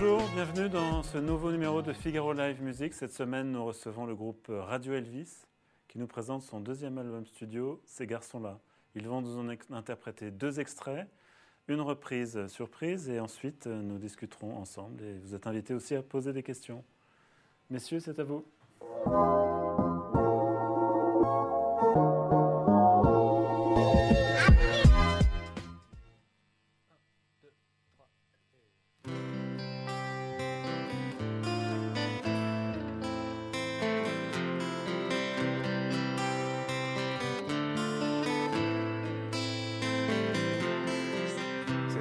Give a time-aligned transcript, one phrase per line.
[0.00, 2.94] Bonjour, bienvenue dans ce nouveau numéro de Figaro Live Music.
[2.94, 5.28] Cette semaine, nous recevons le groupe Radio Elvis
[5.88, 8.60] qui nous présente son deuxième album studio, Ces garçons-là.
[8.94, 11.08] Ils vont nous en interpréter deux extraits,
[11.66, 16.32] une reprise surprise et ensuite nous discuterons ensemble et vous êtes invités aussi à poser
[16.32, 16.84] des questions.
[17.68, 18.44] Messieurs, c'est à vous.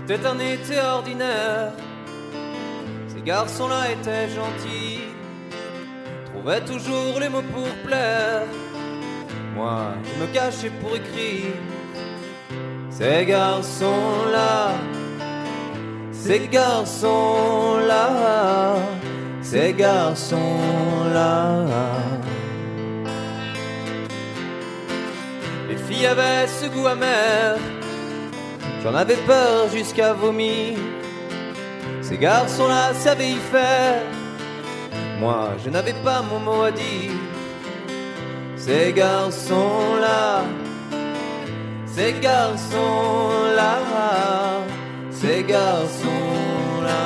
[0.10, 1.74] C'était un été ordinaire.
[3.10, 5.02] Ces garçons-là étaient gentils,
[6.28, 8.44] trouvaient toujours les mots pour plaire.
[9.54, 11.56] Moi, je me cachais pour écrire.
[12.90, 14.76] Ces garçons-là,
[16.14, 18.10] ces garçons-là,
[19.42, 21.66] ces garçons-là.
[25.68, 27.58] Les filles avaient ce goût amer
[28.84, 30.78] J'en avais peur jusqu'à vomir.
[32.02, 34.02] Ces garçons-là savaient y faire.
[35.20, 37.12] Moi, je n'avais pas mon mot à dire.
[38.56, 40.44] Ces garçons-là,
[41.86, 43.80] ces garçons-là,
[45.10, 47.04] ces garçons-là.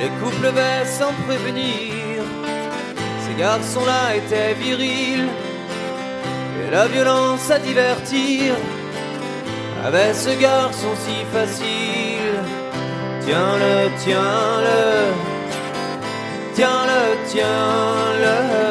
[0.00, 2.22] Les couples levaient sans prévenir.
[3.24, 5.28] Ces garçons-là étaient virils
[6.70, 8.54] la violence à divertir.
[9.84, 12.38] Avec ce garçon si facile.
[13.24, 14.82] Tiens-le, tiens-le,
[16.54, 18.67] tiens-le, tiens-le,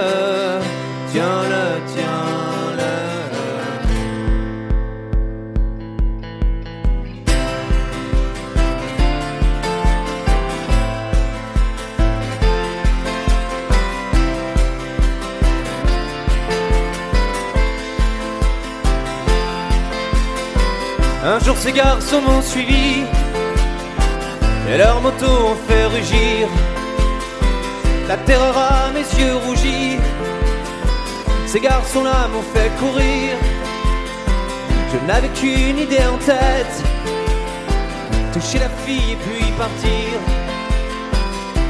[21.27, 23.03] Un jour ces garçons m'ont suivi
[24.69, 26.47] et leurs motos ont fait rugir
[28.07, 29.97] la terreur à mes yeux rougis.
[31.45, 33.31] Ces garçons-là m'ont fait courir.
[34.93, 36.77] Je n'avais qu'une idée en tête
[38.31, 40.07] toucher la fille et puis partir.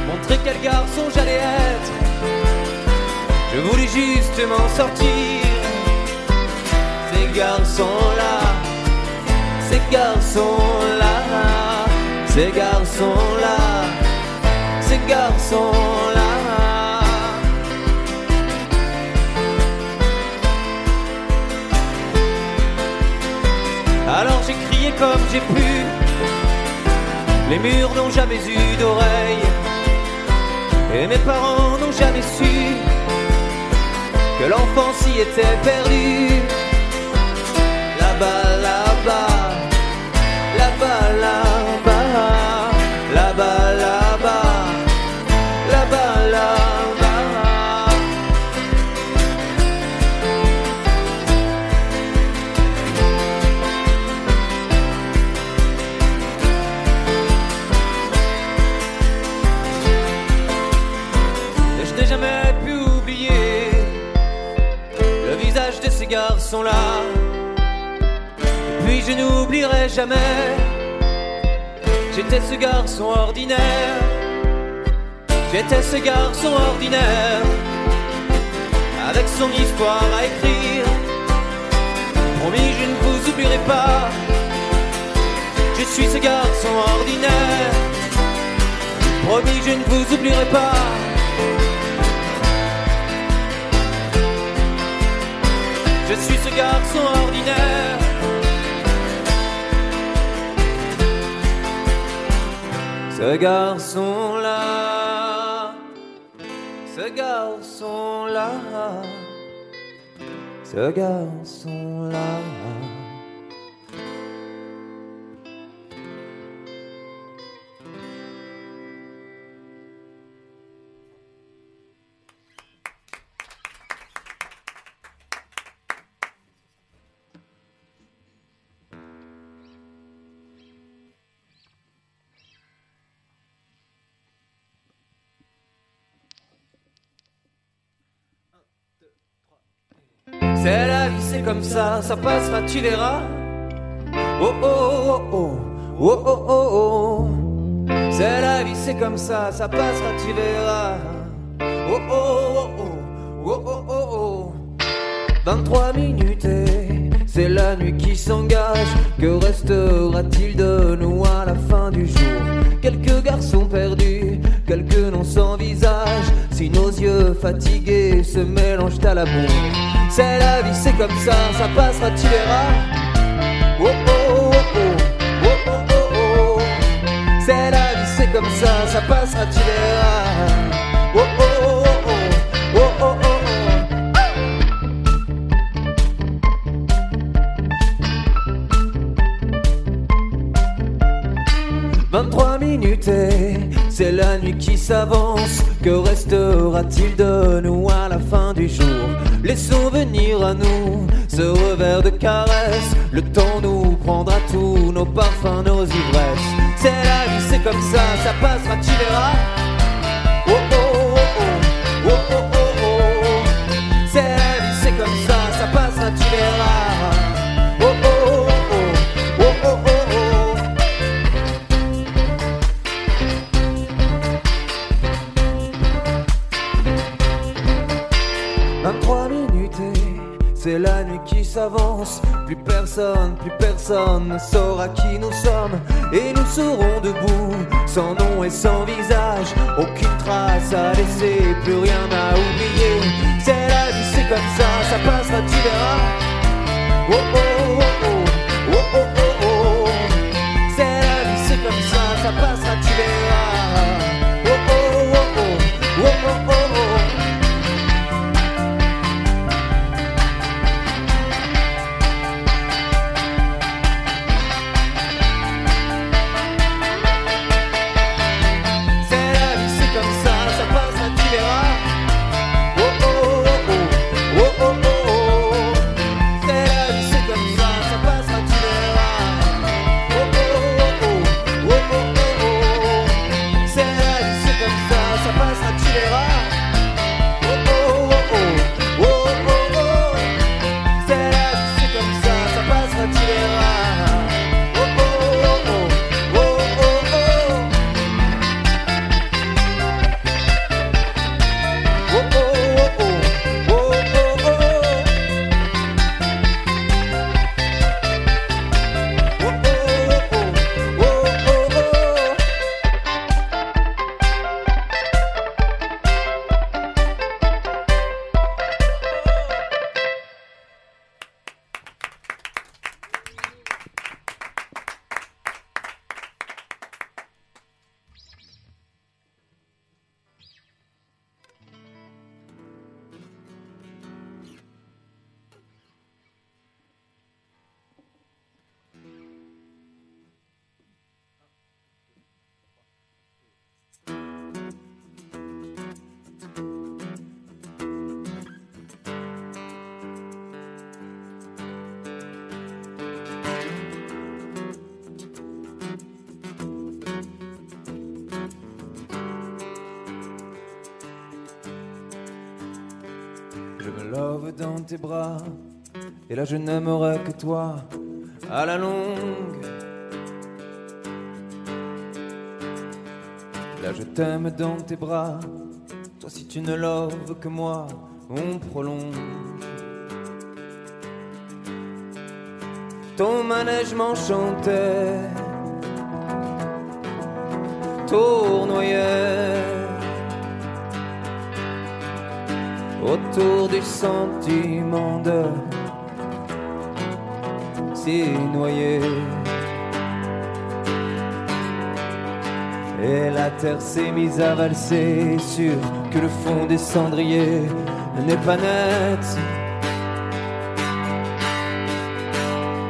[0.06, 1.42] Montrer quel garçon j'allais
[1.72, 1.92] être.
[3.52, 5.42] Je voulais juste m'en sortir.
[7.12, 8.57] Ces garçons-là
[9.70, 11.16] ces garçons-là,
[12.26, 13.56] ces garçons-là,
[14.80, 16.30] ces garçons-là.
[24.18, 25.70] Alors j'ai crié comme j'ai pu,
[27.50, 29.48] les murs n'ont jamais eu d'oreilles,
[30.94, 32.54] et mes parents n'ont jamais su
[34.38, 36.28] que l'enfant s'y était perdu.
[69.88, 70.56] Jamais
[72.14, 74.02] J'étais ce garçon ordinaire,
[75.52, 77.42] j'étais ce garçon ordinaire,
[79.08, 80.84] avec son histoire à écrire.
[82.40, 84.08] Promis, je ne vous oublierai pas,
[85.78, 87.72] je suis ce garçon ordinaire.
[89.28, 90.72] Promis, je ne vous oublierai pas.
[96.08, 98.07] Je suis ce garçon ordinaire.
[103.18, 104.60] Ce garçon-là,
[106.96, 108.52] ce garçon-là,
[110.62, 112.87] ce garçon-là.
[141.38, 143.22] C'est la comme ça, ça passera, tu verras.
[144.40, 144.66] Oh oh
[145.08, 145.50] oh oh,
[146.00, 147.28] Oh oh oh oh,
[148.10, 150.96] c'est la vie, c'est comme ça, ça passera, tu verras.
[151.60, 154.52] Oh oh oh oh, oh oh oh oh.
[155.44, 158.88] 23 minutes et c'est la nuit qui s'engage.
[159.20, 162.42] Que restera-t-il de nous à la fin du jour?
[162.82, 166.24] Quelques garçons perdus, quelques noms sans visage.
[166.50, 169.48] Si nos yeux fatigués se mélangent à l'amour.
[170.18, 172.72] C'est la vie, c'est comme ça, ça passera, tu verras.
[173.80, 174.96] Oh oh oh oh,
[175.44, 176.60] oh oh oh oh.
[177.46, 180.24] C'est la vie, c'est comme ça, ça passera, tu verras.
[181.14, 182.10] Oh oh oh oh,
[182.74, 183.38] oh oh oh oh.
[192.10, 195.62] 23 minutes et c'est la nuit qui s'avance.
[195.82, 198.84] Que restera-t-il de nous à la fin du jour?
[199.42, 202.94] Laissons venir à nous ce revers de caresse.
[203.12, 206.48] Le temps nous prendra tous nos parfums, nos ivresses.
[206.76, 209.47] C'est la vie, c'est comme ça, ça passera, tu verras.
[233.40, 235.78] Plus personne ne saura qui nous sommes.
[236.12, 237.54] Et nous serons debout,
[237.86, 239.54] sans nom et sans visage.
[239.78, 243.00] Aucune trace à laisser, plus rien à oublier.
[243.44, 246.00] C'est la vie, c'est comme ça, ça passera, tu verras.
[247.10, 248.24] Oh oh oh oh,
[248.72, 249.88] oh oh oh oh.
[250.76, 253.27] C'est la vie, c'est comme ça, ça passera, tu verras.
[363.88, 365.38] Je me love dans tes bras,
[366.28, 367.76] et là je n'aimerai que toi
[368.50, 369.64] à la longue.
[373.82, 375.40] Là je t'aime dans tes bras,
[376.20, 377.86] toi si tu ne loves que moi,
[378.28, 379.14] on prolonge.
[383.16, 385.14] Ton manège m'enchantait,
[388.06, 389.67] tournoyait.
[393.12, 395.42] Autour du sentiment de
[397.94, 399.00] s'y noyer.
[403.02, 405.78] Et la terre s'est mise à valser, sûr
[406.10, 407.62] que le fond des cendriers
[408.26, 409.24] n'est pas net.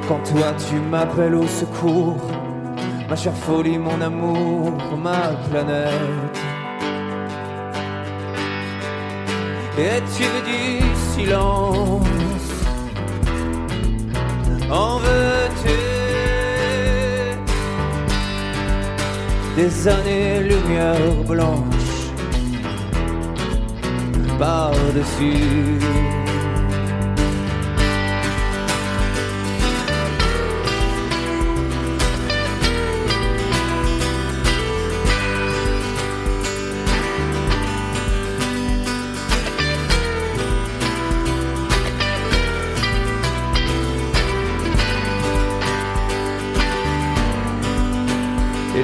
[0.09, 2.17] Quand toi tu m'appelles au secours,
[3.09, 6.58] ma chère folie, mon amour, ma planète.
[9.81, 10.83] Et tu veux du
[11.13, 12.05] silence.
[14.69, 15.79] En veux-tu?
[19.55, 22.11] Des années-lumière blanche
[24.37, 25.79] Par-dessus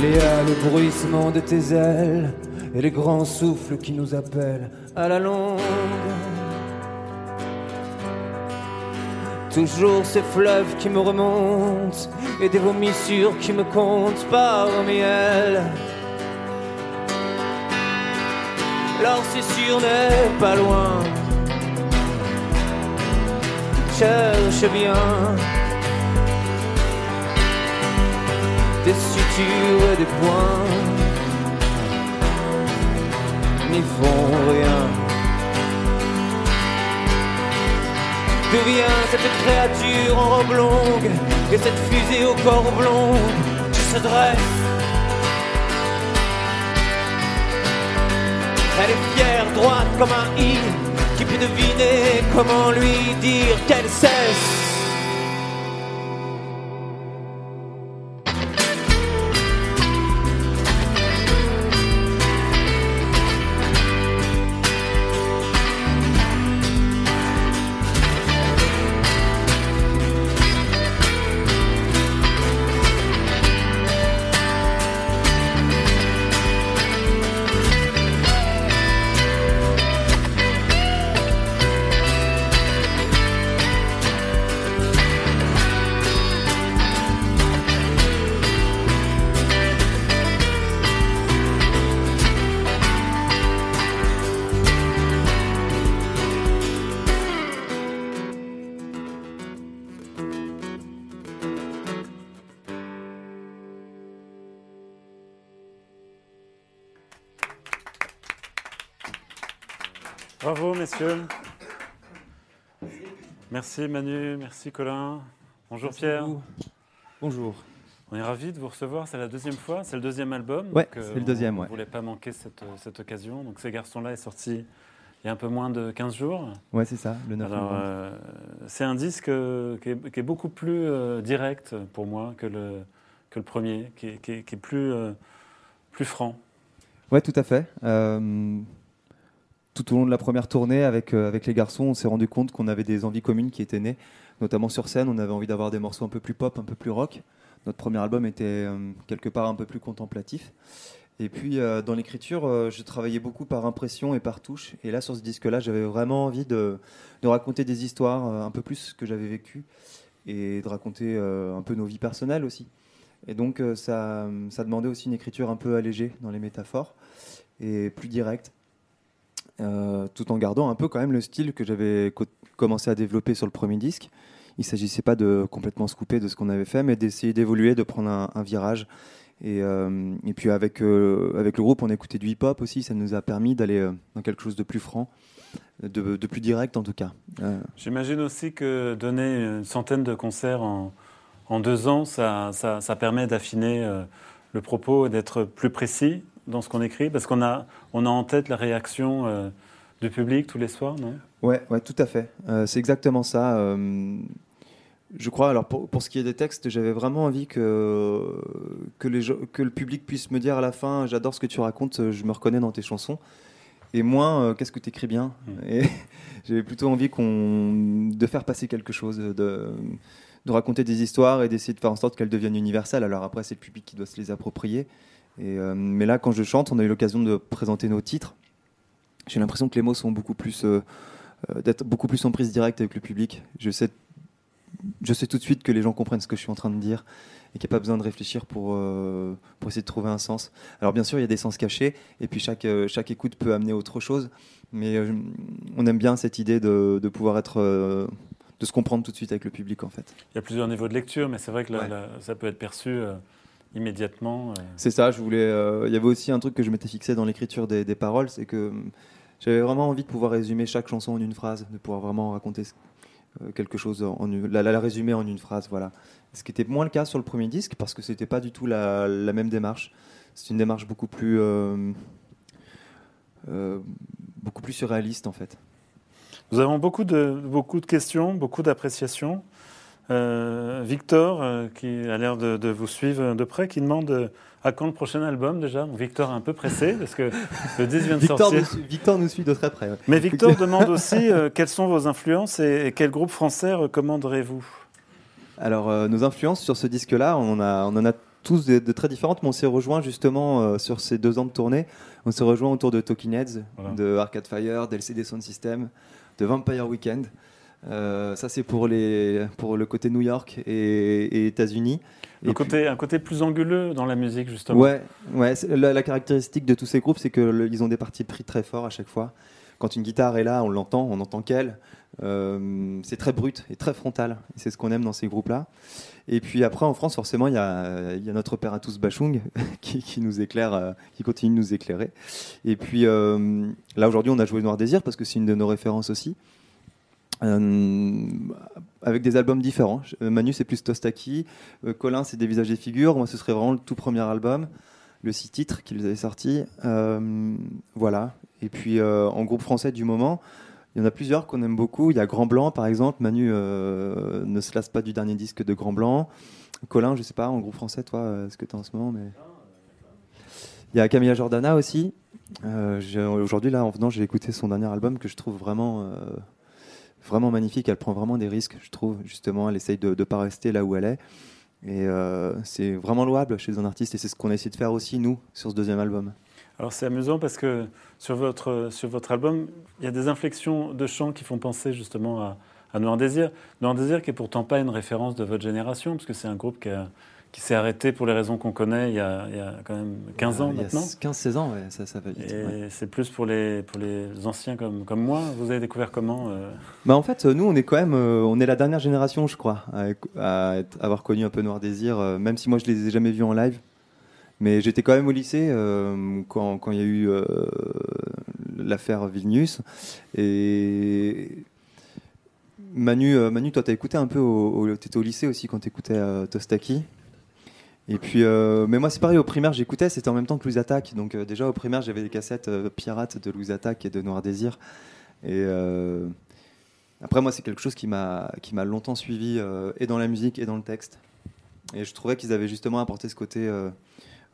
[0.06, 2.34] Il y a le bruissement de tes ailes
[2.74, 5.60] et les grands souffles qui nous appellent à la longue?
[9.50, 12.10] Toujours ces fleuves qui me remontent
[12.42, 15.62] et des vomissures qui me comptent parmi elles.
[19.00, 21.02] Alors c'est sûr n'est pas loin.
[23.98, 24.92] Cherche bien
[28.84, 30.64] des sutures et des points
[33.70, 34.80] n'y font rien.
[38.50, 41.10] D'où vient cette créature en robe longue
[41.52, 43.14] et cette fusée au corps blond
[43.72, 44.64] qui se dresse
[48.80, 50.58] Elle est fière, droite comme un i
[51.16, 54.73] qui peut deviner comment lui dire qu'elle cesse.
[111.04, 111.22] Messieurs.
[113.50, 115.20] Merci Manu, merci Colin.
[115.70, 116.26] Bonjour Pierre.
[117.20, 117.54] Bonjour.
[118.10, 120.68] On est ravis de vous recevoir, c'est la deuxième fois, c'est le deuxième album.
[120.72, 121.58] Ouais, c'est le deuxième.
[121.58, 123.42] On ne voulait pas manquer cette, cette, occasion.
[123.42, 124.64] Donc ces garçons-là est sorti
[125.22, 126.52] il y a un peu moins de 15 jours.
[126.72, 128.10] Ouais, c'est ça, le 9 Alors, euh,
[128.66, 132.46] c'est un disque euh, qui est, qui est, beaucoup plus euh, direct pour moi que
[132.46, 132.82] le,
[133.30, 134.92] que le premier, qui est, qui est, qui est plus,
[135.92, 136.36] plus franc.
[137.10, 137.66] Ouais, tout à fait
[139.74, 142.28] tout au long de la première tournée avec, euh, avec les garçons, on s'est rendu
[142.28, 143.96] compte qu'on avait des envies communes qui étaient nées.
[144.40, 146.76] Notamment sur scène, on avait envie d'avoir des morceaux un peu plus pop, un peu
[146.76, 147.22] plus rock.
[147.66, 150.52] Notre premier album était euh, quelque part un peu plus contemplatif.
[151.18, 154.74] Et puis euh, dans l'écriture, je travaillais beaucoup par impression et par touche.
[154.84, 156.78] Et là, sur ce disque-là, j'avais vraiment envie de,
[157.22, 159.64] de, raconter des histoires un peu plus que j'avais vécues
[160.26, 162.66] et de raconter un peu nos vies personnelles aussi.
[163.28, 166.94] Et donc ça, ça demandait aussi une écriture un peu allégée dans les métaphores
[167.60, 168.52] et plus directe.
[169.60, 172.12] Euh, tout en gardant un peu quand même le style que j'avais
[172.56, 174.10] commencé à développer sur le premier disque.
[174.58, 177.32] Il ne s'agissait pas de complètement se couper de ce qu'on avait fait, mais d'essayer
[177.32, 178.88] d'évoluer, de prendre un, virage.
[179.40, 182.94] Et, euh, et, puis avec, euh, avec le groupe, on écoutait du hip-hop aussi, ça
[182.94, 185.08] nous a permis d'aller dans quelque chose de plus franc,
[185.82, 187.12] de, plus direct en tout cas.
[187.76, 190.92] J'imagine aussi que donner une centaine de concerts en,
[191.48, 194.04] en deux ans, ça, ça, ça permet d'affiner
[194.52, 198.08] le propos et d'être plus précis dans ce qu'on écrit Parce qu'on a, on a
[198.08, 199.50] en tête la réaction euh,
[200.00, 201.14] du public tous les soirs, non?
[201.42, 202.30] Ouais, ouais, tout à fait.
[202.48, 203.56] Euh, c'est exactement ça.
[203.56, 204.18] Euh,
[205.16, 208.40] je crois, alors pour, pour, ce qui est des textes, j'avais vraiment envie que,
[208.98, 211.60] que, les, que le public puisse me dire à la fin J'adore ce que tu
[211.60, 213.18] racontes, je me reconnais dans tes chansons.
[213.92, 215.52] Et moins, qu'est-ce que tu écris bien mmh.
[215.68, 215.82] Et
[216.44, 219.72] j'avais plutôt envie qu'on, de faire passer quelque chose, de,
[220.46, 223.04] de raconter des histoires et d'essayer de faire en sorte qu'elles deviennent universelles.
[223.04, 224.86] Alors après, c'est le public qui doit se les approprier.
[225.40, 228.34] Euh, mais là, quand je chante, on a eu l'occasion de présenter nos titres.
[229.26, 230.82] J'ai l'impression que les mots sont beaucoup plus euh,
[231.50, 233.42] euh, d'être beaucoup plus en prise directe avec le public.
[233.58, 233.88] Je sais,
[235.02, 236.70] je sais tout de suite que les gens comprennent ce que je suis en train
[236.70, 237.04] de dire
[237.54, 238.76] et qu'il n'y a pas besoin de réfléchir pour,
[239.60, 240.50] pour essayer de trouver un sens.
[240.80, 243.54] Alors bien sûr, il y a des sens cachés et puis chaque, chaque écoute peut
[243.54, 244.28] amener autre chose,
[244.72, 244.98] mais
[245.76, 249.30] on aime bien cette idée de, de pouvoir être de se comprendre tout de suite
[249.30, 250.12] avec le public en fait.
[250.32, 251.72] Il y a plusieurs niveaux de lecture, mais c'est vrai que
[252.18, 253.00] ça peut être perçu
[253.74, 254.50] immédiatement.
[254.50, 254.62] Euh.
[254.76, 255.38] C'est ça, je voulais.
[255.38, 258.28] Euh, il y avait aussi un truc que je m'étais fixé dans l'écriture des, paroles,
[258.28, 258.90] c'est que hum,
[259.40, 262.62] j'avais vraiment envie de pouvoir résumer chaque chanson en une phrase, de pouvoir vraiment raconter
[263.42, 265.92] euh, quelque chose, en, la, la, résumer en une phrase, voilà.
[266.32, 268.50] Ce qui était moins le cas sur le premier disque parce que c'était pas du
[268.50, 269.92] tout la, même démarche.
[270.34, 271.38] C'est une démarche beaucoup plus,
[273.46, 275.56] beaucoup plus surréaliste en fait.
[276.50, 279.42] Nous avons beaucoup de, beaucoup de questions, beaucoup d'appréciations.
[280.10, 284.28] Euh, Victor, euh, qui a l'air de, vous suivre de près, qui demande euh,
[284.62, 285.86] à quand le prochain album déjà?
[285.96, 287.30] Victor est un peu pressé parce que
[287.78, 288.60] le 10 vient de Victor sortir.
[288.76, 289.90] Nous, Victor nous suit de très près.
[290.06, 294.64] Mais Victor demande aussi quelles sont vos influences et, quel groupe français recommanderez-vous?
[295.56, 299.42] Alors, nos influences sur ce disque-là, on, a, on en a tous de, très différentes,
[299.42, 301.86] mais on s'est rejoint justement sur ces deux ans de tournée.
[302.26, 303.62] On s'est rejoint autour de Talking Heads,
[303.96, 305.88] de Arcade Fire, d'LCD Sound System,
[306.38, 307.26] de Vampire Weekend.
[307.88, 312.00] Ça, c'est pour, les, pour le côté New York et, États-Unis.
[312.46, 314.80] Un, côté, un côté plus anguleux dans la musique, justement.
[314.80, 318.62] Ouais, ouais la, caractéristique de tous ces groupes, c'est qu'ils ont des parties pris très
[318.62, 319.32] forts à chaque fois.
[319.78, 321.78] Quand une guitare est là, on l'entend, on entend qu'elle.
[322.22, 324.38] Euh, c'est très brut et très frontal.
[324.56, 325.66] C'est ce qu'on aime dans ces groupes-là.
[326.28, 328.98] Et puis après, en France, forcément, il y a, y a, notre père à tous
[328.98, 329.40] Bachung
[329.80, 332.12] qui, qui, nous éclaire, euh, qui continue de nous éclairer.
[332.64, 335.54] Et puis euh, là, aujourd'hui, on a joué Noir Désir parce que c'est une de
[335.54, 336.36] nos références aussi.
[339.02, 340.02] Avec des albums différents.
[340.20, 341.46] Manu, c'est plus Tostaki.
[341.98, 343.16] Colin, c'est des visages et figures.
[343.16, 344.68] Moi, ce serait vraiment le tout premier album,
[345.22, 346.64] le six titres qu'ils avaient sorti.
[347.94, 348.34] voilà.
[348.62, 350.40] Et puis, en groupe français du moment,
[350.94, 352.10] il y en a plusieurs qu'on aime beaucoup.
[352.12, 353.20] Il y a Grand Blanc, par exemple.
[353.20, 356.28] Manu euh, ne se lasse pas du dernier disque de Grand Blanc.
[356.88, 358.96] Colin, je sais pas, en groupe français, toi, euh, ce que tu as en ce
[358.96, 359.10] moment.
[359.10, 359.32] Mais...
[360.94, 362.14] Il y a Camilla Jordana aussi.
[362.64, 363.00] Euh,
[363.42, 366.12] aujourd'hui, là, en venant, j'ai écouté son dernier album que je trouve vraiment,
[367.26, 367.88] vraiment magnifique.
[367.88, 369.18] Elle prend vraiment des risques, je trouve.
[369.24, 371.18] Justement, elle essaye de ne pas rester là où elle est.
[371.86, 372.06] Et
[372.64, 374.14] c'est vraiment louable chez un artiste.
[374.14, 376.32] Et c'est ce qu'on a essayé de faire aussi, nous, sur ce deuxième album.
[376.78, 377.86] Alors c'est amusant parce que
[378.18, 379.68] sur votre, sur votre album,
[380.00, 382.56] il y a des inflexions de chants qui font penser justement à,
[382.92, 383.50] à Noir Désir.
[383.80, 386.56] Noir Désir qui est pourtant pas une référence de votre génération, parce que c'est un
[386.56, 386.88] groupe qui,
[387.54, 389.94] qui s'est arrêté pour les raisons qu'on connaît il y, a, il y, a, quand
[389.94, 391.00] même 15 ans maintenant.
[391.00, 392.50] 15-16 ans, ouais, ça, ça va vite.
[392.50, 395.40] Et c'est plus pour les, pour les anciens comme, comme moi.
[395.58, 396.70] Vous avez découvert comment euh
[397.06, 399.56] bah En fait, nous, on est quand même euh, on est la dernière génération, je
[399.56, 403.06] crois, à, à avoir connu un peu Noir Désir, euh, même si moi je les
[403.06, 403.78] ai jamais vus en live.
[404.60, 407.44] Mais j'étais quand même au lycée euh, quand, il y a eu euh,
[408.76, 409.80] l'affaire Vilnius.
[410.36, 411.64] Et
[412.94, 414.40] Manu, euh, Manu toi, tu as écouté un peu,
[415.00, 417.02] tu étais au lycée aussi quand tu écoutais Tostaki.
[418.08, 420.78] Et puis, mais moi, c'est pareil, au primaire, j'écoutais, c'était en même temps que Louis
[420.78, 421.14] Attack.
[421.14, 424.78] Donc, déjà, au primaire, j'avais des cassettes pirates de Louis Attack et de Noir Désir.
[425.42, 425.64] Et
[427.22, 428.50] après, moi, c'est quelque chose qui m'a
[428.84, 429.58] longtemps suivi,
[429.98, 431.18] et dans la musique et dans le texte.
[431.94, 433.70] Et je trouvais qu'ils avaient justement apporté ce côté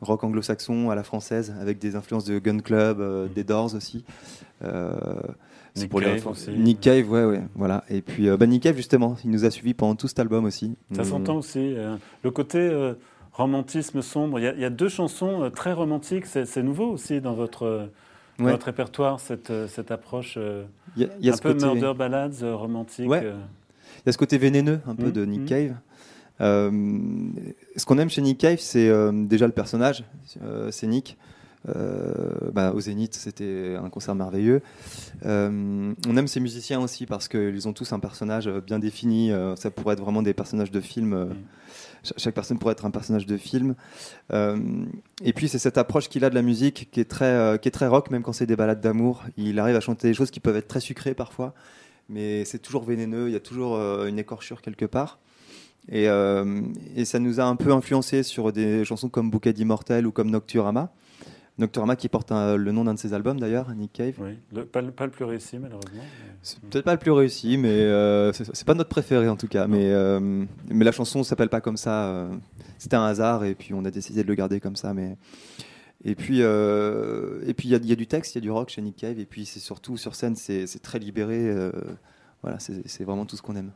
[0.01, 4.03] rock anglo-saxon à la française, avec des influences de Gun Club, euh, des Doors aussi.
[4.63, 4.93] Euh,
[5.75, 6.51] Nick, pour Cave aussi.
[6.51, 7.85] Nick Cave, ouais, ouais, voilà.
[7.89, 10.43] Et puis euh, bah, Nick Cave justement, il nous a suivis pendant tout cet album
[10.45, 10.75] aussi.
[10.91, 11.75] Ça s'entend aussi.
[12.23, 12.93] le côté
[13.33, 14.39] romantisme sombre.
[14.39, 16.25] Il y, a deux chansons très romantiques.
[16.25, 17.89] C'est nouveau aussi dans votre,
[18.37, 20.37] votre répertoire cette, cette approche
[20.97, 23.09] y y a un peu murder ballads romantique.
[23.09, 23.23] Ouais.
[23.23, 25.45] Il y a ce côté vénéneux un peu mmh, de Nick mmh.
[25.45, 25.75] Cave.
[26.41, 26.71] Euh,
[27.75, 30.03] ce qu'on aime chez Nick Cave, c'est euh, déjà le personnage,
[30.41, 31.17] euh, c'est Nick.
[31.65, 34.61] Bah, au Zénith, c'était un concert merveilleux.
[35.23, 39.31] on aime ces musiciens aussi parce qu'ils ont tous un personnage bien défini.
[39.55, 41.35] ça pourrait être vraiment des personnages de film.
[42.17, 43.75] chaque personne pourrait être un personnage de film.
[44.31, 47.71] et puis c'est cette approche qu'il a de la musique qui est très, qui est
[47.71, 49.23] très rock, même quand c'est des balades d'amour.
[49.37, 51.53] Il arrive à chanter des choses qui peuvent être très sucrées parfois,
[52.09, 53.27] mais c'est toujours vénéneux.
[53.27, 55.19] Il y a toujours une écorchure quelque part.
[55.91, 56.61] Euh,
[56.95, 60.29] et, ça nous a un peu influencé sur des chansons comme Bouquet d'immortel ou comme
[60.29, 60.93] Nocturama.
[61.57, 64.15] Nocturama qui porte le nom d'un de ses albums d'ailleurs, Nick Cave.
[64.19, 66.03] Oui, pas, le plus réussi malheureusement.
[66.41, 69.67] C'est peut-être pas le plus réussi, mais euh, c'est pas notre préféré en tout cas.
[69.67, 72.27] Mais, euh, mais la chanson s'appelle pas comme ça.
[72.77, 74.93] C'était un hasard et puis on a décidé de le garder comme ça.
[74.93, 75.17] Mais
[76.03, 78.69] et puis et puis il y, y, a du texte, il y a du rock
[78.69, 81.53] chez Nick Cave et puis c'est surtout sur scène c'est très libéré
[82.41, 83.71] voilà, c'est vraiment tout ce qu'on aime.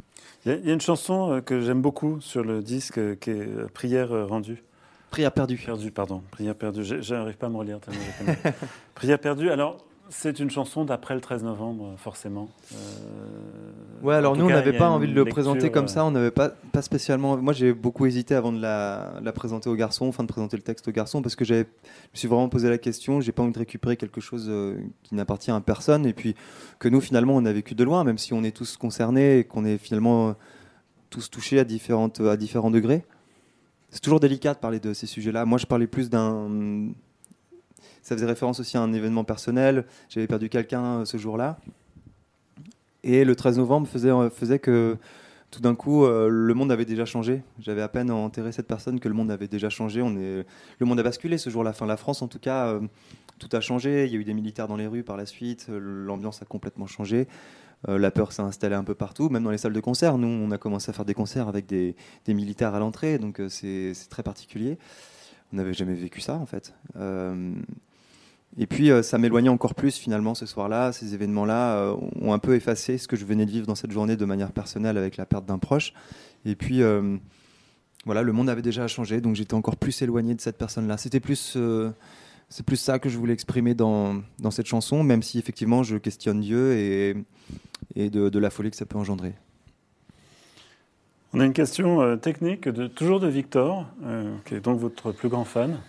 [0.46, 3.48] Il y, a une chanson euh, que j'aime beaucoup sur le disque euh, qui est
[3.48, 4.64] euh, Prière rendue.
[5.12, 5.58] Prière perdue.
[5.58, 6.22] Perdue, pardon.
[6.32, 6.84] Prière perdue.
[6.84, 7.80] J'arrive pas à me relire
[8.96, 9.50] Prière perdue.
[9.50, 9.78] Alors,
[10.10, 12.50] c'est une chanson d'après le 13 novembre, forcément.
[12.74, 13.72] Euh,
[14.04, 16.06] ouais, alors nous, on n'avait pas envie de le présenter comme ça.
[16.06, 17.38] On n'avait pas, pas spécialement.
[17.38, 20.64] Moi, j'ai beaucoup hésité avant de la, la, présenter aux garçons, enfin de présenter le
[20.64, 21.66] texte aux garçons, parce que je me
[22.14, 23.20] suis vraiment posé la question.
[23.20, 26.36] J'ai pas envie de récupérer quelque chose euh, qui n'appartient à personne, et puis
[26.78, 29.44] que nous, finalement, on a vécu de loin, même si on est tous concernés et
[29.44, 30.36] qu'on est finalement
[31.10, 33.04] tous touchés à, différentes, à différents degrés.
[33.90, 35.46] C'est toujours délicat de parler de ces sujets-là.
[35.46, 36.94] Moi, je parlais plus d'un
[38.06, 39.84] ça faisait référence aussi à un événement personnel.
[40.10, 41.58] J'avais perdu quelqu'un euh, ce jour-là.
[43.04, 44.96] Et le 13 novembre faisait, euh, faisait que
[45.50, 47.42] tout d'un coup, euh, le monde avait déjà changé.
[47.60, 50.04] J'avais à peine enterré cette personne que le monde avait déjà changé.
[50.04, 50.46] On est...
[50.78, 51.72] Le monde a basculé ce jour-là.
[51.72, 52.80] Enfin, la France, en tout cas,
[53.40, 54.06] tout a changé.
[54.06, 55.68] Il y a eu des militaires dans les rues par la suite.
[55.70, 57.28] L'ambiance a complètement changé.
[57.88, 60.18] La peur s'est installée un peu partout, même dans les salles de concert.
[60.18, 61.96] Nous, on a commencé à faire des concerts avec des,
[62.28, 64.78] militaires à l'entrée, donc c'est très particulier.
[65.54, 66.74] On n'avait jamais vécu ça, en fait.
[68.58, 70.92] Et puis euh, ça m'éloignait encore plus finalement ce soir-là.
[70.94, 73.92] Ces événements-là euh, ont un peu effacé ce que je venais de vivre dans cette
[73.92, 75.94] journée de manière personnelle avec la perte d'un proche.
[76.46, 77.18] Et puis, euh,
[78.06, 80.98] voilà, le monde avait déjà changé, donc j'étais encore plus éloigné de cette personne-là.
[80.98, 81.92] C'était plus, euh,
[82.50, 85.98] c'est plus ça que je voulais exprimer dans, dans cette chanson, même si effectivement je
[85.98, 87.16] questionne Dieu et,
[87.96, 89.34] et de, de la folie que ça peut engendrer.
[91.34, 95.12] On a une question euh, technique, de, toujours de Victor, euh, qui est donc votre
[95.12, 95.80] plus grand fan.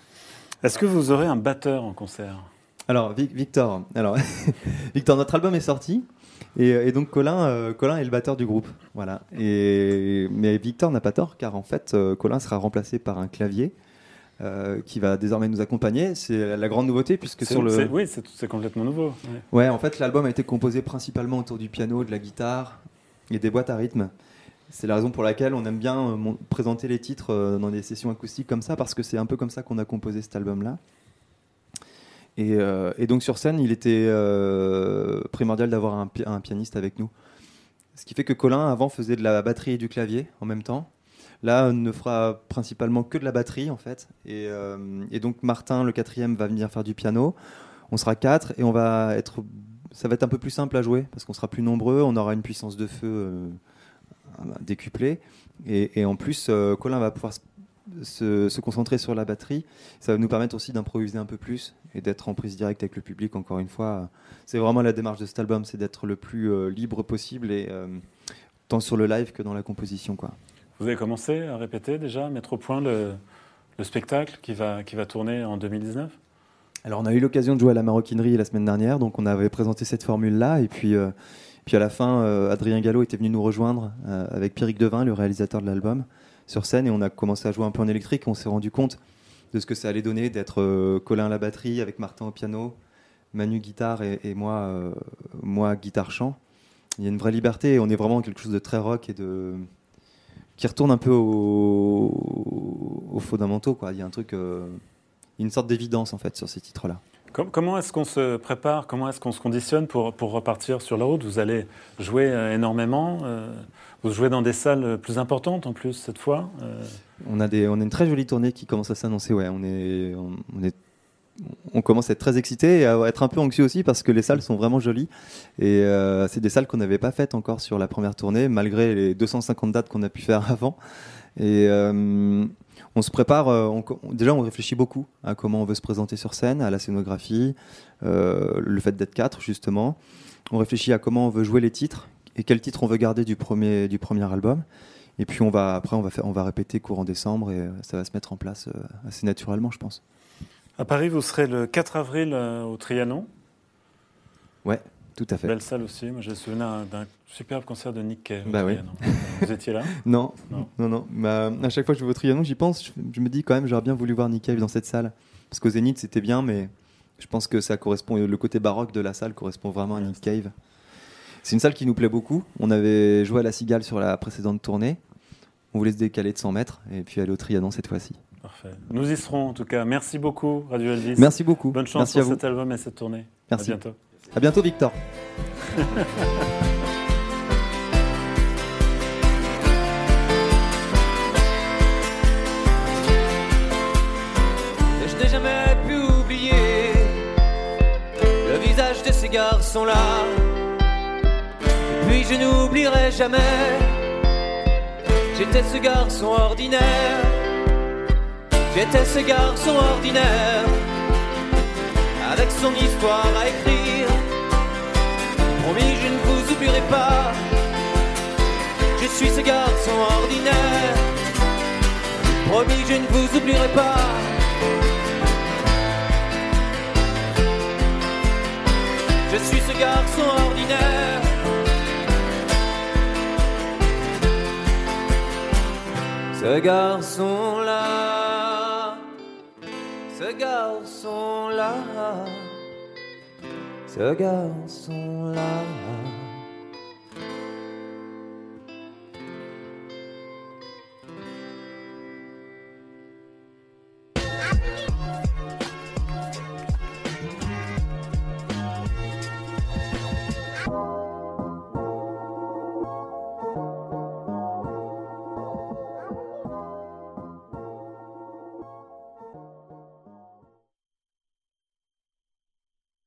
[0.62, 2.42] Est-ce que vous aurez un batteur en concert?
[2.88, 4.16] Alors, Vic- Victor, alors,
[4.94, 6.04] Victor, notre album est sorti.
[6.58, 9.22] Et, et donc Colin, euh, Colin est le batteur du groupe, voilà.
[9.38, 13.28] Et mais Victor n'a pas tort, car en fait, euh, Colin sera remplacé par un
[13.28, 13.72] clavier
[14.40, 16.14] euh, qui va désormais nous accompagner.
[16.14, 19.06] C'est la grande nouveauté puisque sur le, Oui, c'est complètement nouveau.
[19.06, 19.40] ouais.
[19.52, 22.80] Ouais, en fait, l'album a été composé principalement autour du piano, de la guitare
[23.30, 24.10] et des boîtes à rythme.
[24.70, 27.82] C'est la raison pour laquelle on aime bien euh, présenter les titres euh, dans des
[27.82, 30.34] sessions acoustiques comme ça, parce que c'est un peu comme ça qu'on a composé cet
[30.36, 30.78] album-là.
[32.36, 34.10] Et, euh, et donc sur scène, il était
[35.32, 37.08] primordial d'avoir un pianiste avec nous.
[37.94, 40.62] Ce qui fait que Colin, avant, faisait de la batterie et du clavier en même
[40.62, 40.90] temps.
[41.42, 44.08] Là, ne fera principalement que de la batterie, en fait.
[44.24, 47.34] Et, euh, et donc Martin, le quatrième, va venir faire du piano.
[47.92, 49.44] On sera quatre et on va être.
[49.92, 52.02] Ça va être un peu plus simple à jouer parce qu'on sera plus nombreux.
[52.02, 53.48] On aura une puissance de feu euh,
[54.60, 55.20] décuplée.
[55.64, 57.32] Et, en plus, euh, Colin va pouvoir
[58.02, 59.64] se, concentrer sur la batterie.
[60.00, 62.96] Ça va nous permettre aussi d'improviser un peu plus et d'être en prise directe avec
[62.96, 63.36] le public.
[63.36, 64.10] Encore une fois,
[64.44, 67.70] c'est vraiment la démarche de cet album, c'est d'être le plus libre possible et
[68.68, 70.32] tant sur le live que dans la composition, quoi.
[70.78, 73.14] Vous avez commencé à répéter déjà, mettre au point le,
[73.78, 76.12] le spectacle qui va, qui va tourner en 2019
[76.84, 79.24] Alors on a eu l'occasion de jouer à la maroquinerie la semaine dernière, donc on
[79.24, 81.10] avait présenté cette formule-là, et puis, euh,
[81.64, 85.06] puis à la fin, euh, Adrien Gallo était venu nous rejoindre euh, avec Pierrick Devin,
[85.06, 86.04] le réalisateur de l'album,
[86.46, 88.70] sur scène, et on a commencé à jouer un peu en électrique, on s'est rendu
[88.70, 88.98] compte
[89.54, 92.32] de ce que ça allait donner d'être euh, Colin à la batterie, avec Martin au
[92.32, 92.76] piano,
[93.32, 94.92] Manu guitare et, et moi,
[95.42, 96.36] moi guitare-chant.
[96.98, 99.08] Il y a une vraie liberté, et on est vraiment quelque chose de très rock
[99.08, 99.56] et de
[100.56, 103.92] qui retourne un peu aux, aux fondamentaux, quoi.
[103.92, 104.66] Il y a un truc, euh,
[105.38, 107.00] une sorte d'évidence en fait sur ces titres-là.
[107.32, 108.86] Com- Comment est-ce qu'on se prépare?
[108.86, 111.24] Comment est-ce qu'on se conditionne pour, pour repartir sur la route?
[111.24, 111.66] Vous allez
[111.98, 113.18] jouer euh, énormément.
[113.24, 113.52] euh,
[114.02, 116.48] vous jouez dans des salles plus importantes en plus cette fois.
[116.62, 116.82] euh,
[117.28, 119.34] On a des, on a une très jolie tournée qui commence à s'annoncer.
[119.34, 120.74] Ouais, on est, on, on est,
[121.74, 124.12] on commence à être très excité et à être un peu anxieux aussi parce que
[124.12, 125.08] les salles sont vraiment jolies
[125.58, 128.94] et euh, c'est des salles qu'on n'avait pas faites encore sur la première tournée malgré
[128.94, 130.76] les 250 dates qu'on a pu faire avant.
[131.38, 132.46] Et euh,
[132.94, 133.48] on se prépare.
[133.48, 133.80] euh,
[134.12, 137.54] déjà, on réfléchit beaucoup à comment on veut se présenter sur scène, à la scénographie,
[138.02, 139.98] le fait d'être quatre justement.
[140.52, 143.24] On réfléchit à comment on veut jouer les titres et quel titre on veut garder
[143.24, 144.62] du premier, du premier album.
[145.18, 147.96] Et puis on va après on va faire, on va répéter courant décembre et ça
[147.96, 148.68] va se mettre en place
[149.06, 150.02] assez naturellement, je pense.
[150.78, 153.26] À Paris, vous serez le 4 avril euh, au Trianon.
[155.16, 155.46] Tout à fait.
[155.48, 156.10] Belle salle aussi.
[156.10, 158.42] Moi, j'ai le souvenir d'un superbe concert de Nick Cave.
[158.50, 158.76] Bah oui.
[159.40, 160.68] Vous étiez là Non, Non.
[160.78, 161.06] non, non.
[161.10, 162.84] Bah, à chaque fois que je vais au Trianon, j'y pense.
[162.84, 165.12] Je, je me dis quand même, j'aurais bien voulu voir Nick Cave dans cette salle
[165.48, 166.68] parce qu'au Zénith c'était bien, mais
[167.18, 168.16] je pense que ça correspond.
[168.16, 170.50] Le côté baroque de la salle correspond vraiment à Nick Cave.
[171.42, 172.44] C'est une salle qui nous plaît beaucoup.
[172.60, 174.98] On avait joué à la Cigale sur la précédente tournée.
[175.72, 178.12] On voulait se décaler de 100 mètres et puis aller au Trianon cette fois-ci.
[178.46, 178.70] Parfait.
[178.90, 179.84] Nous y serons en tout cas.
[179.84, 181.16] Merci beaucoup, Radio Elvis.
[181.18, 181.72] Merci beaucoup.
[181.72, 182.34] Bonne chance Merci à pour vous.
[182.36, 183.26] cet album et cette tournée.
[183.50, 183.72] Merci.
[183.72, 183.96] À bientôt.
[184.36, 184.92] À bientôt, Victor.
[195.08, 196.92] Je n'ai jamais pu oublier
[198.50, 199.94] le visage de ces garçons-là.
[202.02, 203.38] Et puis je n'oublierai jamais,
[205.38, 207.25] j'étais ce garçon ordinaire.
[208.76, 210.66] J'étais ce garçon ordinaire,
[212.30, 214.06] avec son histoire à écrire.
[215.62, 217.32] Promis, je ne vous oublierai pas.
[219.00, 220.94] Je suis ce garçon ordinaire.
[222.50, 223.96] Promis, je ne vous oublierai pas.
[229.32, 231.22] Je suis ce garçon ordinaire.
[236.38, 238.05] Ce garçon-là,
[240.26, 241.74] ce garçon-là,
[243.86, 246.15] ce garçon-là.